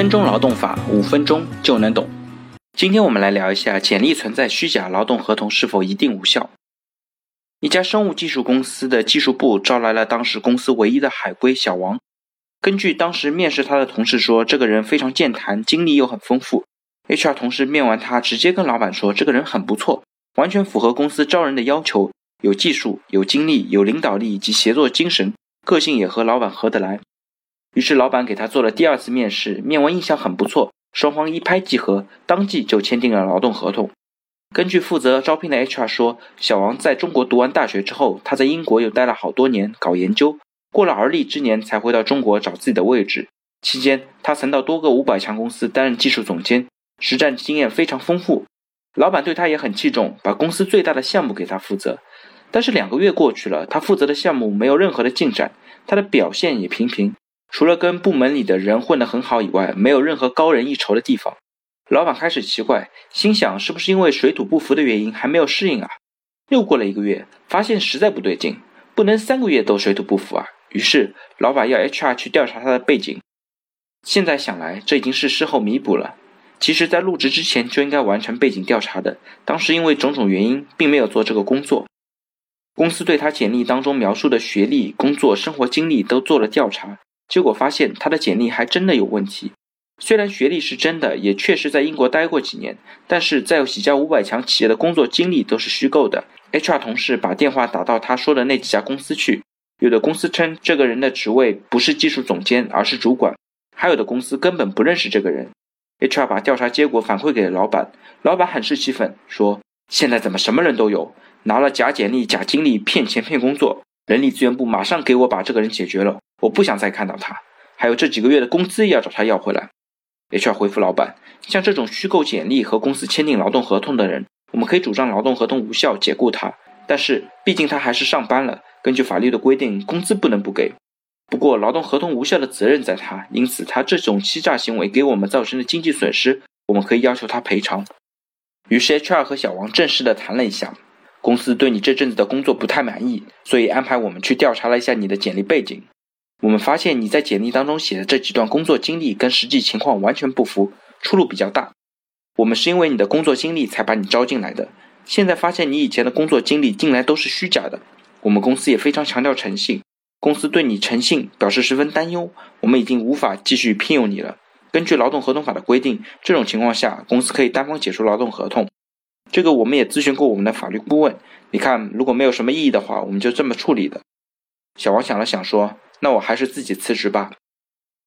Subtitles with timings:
[0.00, 2.08] 分钟劳动法，五分钟就能懂。
[2.72, 6.48] 今天我们来聊一下，简历存在虚假劳动合同是否一定无效？
[7.60, 11.98] 一家生物技术公司的技术部招来了当时公司唯一的海归小王。
[12.62, 16.64] 根据当时面试他的同事说，这个人非常健谈，经历又很丰富。
[17.06, 20.02] HR 同事面完他，直接跟老板说，这个人很不错，
[20.36, 22.10] 完全符合公司招人的要求，
[22.42, 25.34] 有技术、有经历、有领导力以及协作精神，
[25.66, 27.00] 个性也和老板合得来。
[27.74, 33.90] 于是老板给他做了第二次面试，面完印象很不错，双方一拍即合，当即就签订了劳动合同。
[34.52, 40.38] 根据负责招聘的 HR 说，小王在中国读完大学之后，他在英国又待了好多年搞研究，
[40.72, 43.28] 过了而立之年才回到中国找自己的位置。
[43.62, 46.66] 期间，他曾到多个五百强公司担任技术总监，
[46.98, 48.44] 实战经验非常丰富。
[48.96, 52.00] 老板对他也很器重，把公司最大的项目给他负责。
[52.50, 55.52] 但是两个月过去了，他负责的项目没有任何的进展，
[55.86, 57.14] 他的表现也平平。
[57.50, 61.36] 除了跟部门里的人混得很好以外，没有任何高人一筹的地方。
[61.88, 65.88] 老板开始奇怪，心想是不是因为水土不服的原因还没有适应啊？
[66.50, 68.60] 又过了一个月，发现实在不对劲，
[68.94, 70.46] 不能三个月都水土不服啊。
[70.70, 73.20] 于是老板要 HR 去调查他的背景。
[74.06, 76.14] 现在想来，这已经是事后弥补了。
[76.60, 79.18] 其实，在入职之前就应该完成背景调查的。
[79.44, 81.86] 当时因为种种原因，并没有做这个工作。
[82.74, 86.98] 公司对他简历当中描述的学历、工作、生活经历都做了调查。
[87.30, 89.52] 结果发现他的简历还真的有问题。
[90.02, 96.24] 虽然学历是真的，也确实在英国待过几年，但是在几家五百强企业的工作经历都是虚构的。
[96.52, 99.42] HR 同事把电话打到他说的那几家公司去，
[99.78, 103.34] 有的公司称这个人的职位不是技术总监，而是主管；
[103.76, 105.50] 还有的公司根本不认识这个人。
[106.00, 107.92] HR 把调查结果反馈给了老板，
[108.22, 109.60] 老板很是气愤，说
[109.92, 111.14] ：“现在怎么什么人都有？
[111.42, 113.82] 拿了假简历、假经历骗钱骗工作？
[114.06, 117.36] 人力资源部马上给我把这个人解决了。”我不想再看到他，
[117.76, 119.70] 还有这几个月的工资也要找他要回来。
[120.30, 126.54] HR 回复老板，像这种虚构简历和公司签订劳动合同的人，我们可以主张劳动合同无效，解雇他。
[126.86, 130.72] 但是毕竟他还是上班了，根据法律的规定，工资不能不给。
[131.26, 137.84] 不过劳动合同无效的责任在他，因此他这种欺诈行为给我们造成的经济损失，我们可以要求他赔偿。
[138.68, 140.74] 于是 HR 和小王正式的谈了一下，
[141.20, 145.82] 公司对你这阵子的工作不太满意，所以安排我们去调查了一下你的简历背景。
[146.40, 151.72] 我们发现你在简历当中写的这几段工作经历跟实际情况完全不符，出入比较大。
[152.36, 154.70] 我们是因为你的工作经历才把你招进来的，
[155.04, 157.80] 现在发现你以前的工作经历竟然都是虚假的。
[158.22, 159.82] 我们公司也非常强调诚信，
[160.18, 164.38] 公司对你诚信表示十分担忧，我们已经无法继续聘用你了。
[164.72, 168.66] 根据劳动合同法的规定，这种情况下公司可以单方解除劳动合同。
[169.30, 171.18] 这个我们也咨询过我们的法律顾问，
[171.50, 174.00] 你看如果没有什么异议的话，我们就这么处理的。
[174.76, 175.76] 小王想了想说。
[176.00, 177.32] 那我还是自己辞职吧。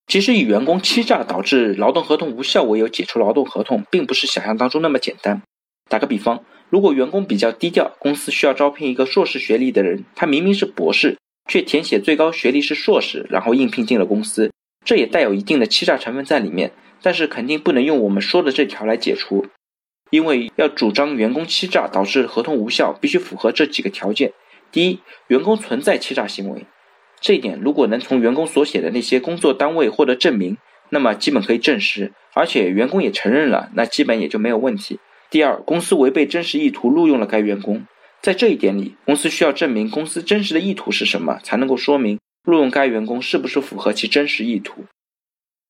[0.07, 5.41] 其实以员工欺诈导致劳动合同无效为由解除劳动合同，并不是想象当中那么简单。
[5.89, 11.17] 打个比方，如果员工比较低调，公司需要招聘一个硕士学历的人，他明明是博士，
[11.49, 14.51] 却填写最高学历是硕士，然后应聘进了公司，
[14.83, 16.71] 这也带有一定的欺诈成分在里面。
[17.01, 19.45] 但是肯定不能用我们说的这条来解除，
[20.09, 24.31] 因为要主张员工欺诈导致合同无效，必须符合这几个条件：
[24.71, 26.65] 第一，员工存在欺诈行为。
[27.23, 30.57] 这一点如果能从员工所写的那些工作单位获得证明，
[30.89, 35.00] 那么基本可以证实，而且员工也承认了，那基本也就没有问题。
[35.29, 37.85] 第二，公司违背真实意图录用了该员工，
[38.22, 44.83] 在这一点里，公司需要证明公司真实的意图是什么，才能够说明录用该员工是不是符合其真实意图。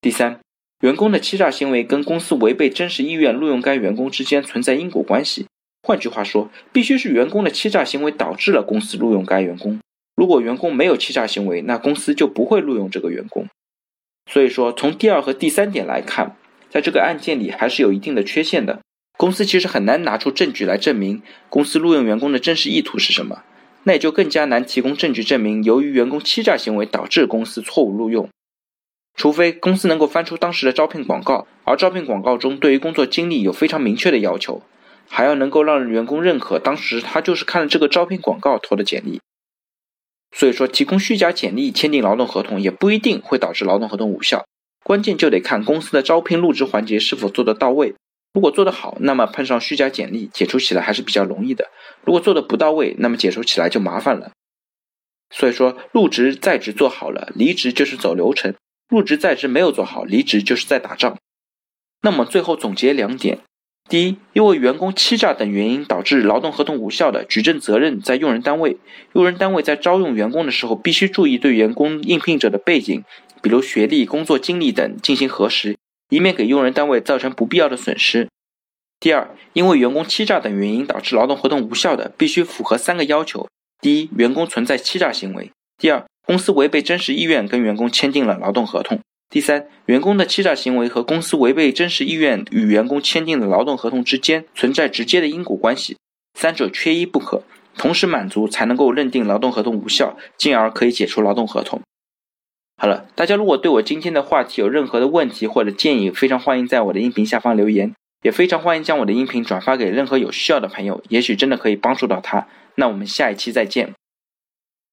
[0.01, 0.39] 第三，
[0.81, 5.45] 员工的欺诈行为跟公司违背真实意愿录用该员工之间存在因果关系，
[5.83, 9.79] 换句话说，必须是员工的欺诈行为导致了公司录用该员工。
[10.23, 13.49] 如果员工没有欺诈行为，那公司就不会录用这个员工。
[14.31, 16.37] 所以说，从第二和第三点来看，
[16.69, 18.79] 在这个案件里还是有一定的缺陷的。
[19.17, 23.43] 公司其实很难拿出证据来证明公司录用员工的真实意图是什么，
[23.83, 28.29] 那也就更加难提供证据证明由于员工欺诈行为导致公司错误录用。
[29.17, 34.61] 除非公司能够翻出当时的招聘广告，而招聘广告中对于工作经历有非常明确的要求，
[35.09, 39.19] 还要能够让员工认可当时他就是看了这个招聘广告投的简历。
[40.33, 44.45] 所以说，提供虚假简历签订劳动合同也不一定会导致劳动合同无效，
[44.83, 47.93] 关键就得看公司的招聘入职环节是否做得到位。
[48.33, 51.65] 如果做得好，那么碰上虚假简历解除起来还是比较容易的；
[52.03, 54.31] 如果做得不到位，那么解除起来就麻烦了。
[55.29, 58.53] 所以说，入职在职做好了，离职就是走流程；
[58.89, 61.17] 入职在职没有做好，离职就是在打仗。
[62.01, 63.39] 那么最后总结两点。
[63.89, 68.77] 第一，因为员工欺诈等原因导致劳动合同无效的，举证责任在用人单位。
[69.13, 73.03] 用人单位在招用员工的时候，必须注意对员工应聘者的背景，
[73.41, 75.77] 比如学历、工作经历等进行核实，
[76.09, 78.27] 以免给用人单位造成不必要的损失。
[78.99, 83.47] 第二，因为员工欺诈等原因导致劳动合同无效的，必须符合三个要求：
[83.81, 88.99] 第一，员工存在欺诈行为；第二，公司违背真实意愿跟员工签订了劳动合同；
[89.33, 95.97] 第三，员工的欺诈行为和公司违背真实意愿与员工签订的劳动合同之间存在直接的因果关系，
[96.35, 97.41] 三者缺一不可，
[97.75, 101.81] 同时满足才能够认定劳动合同无效，进而可以解除劳动合同。
[102.77, 107.91] 好了，大家如果对我今天的话题有任何的问题或者建议，非常欢迎在我的音频下方留言。
[108.21, 112.47] 也非常欢迎将我的音频转发给任何有需要的朋友，也许真的可以帮助到他。
[112.75, 113.93] 那我们下一期再见。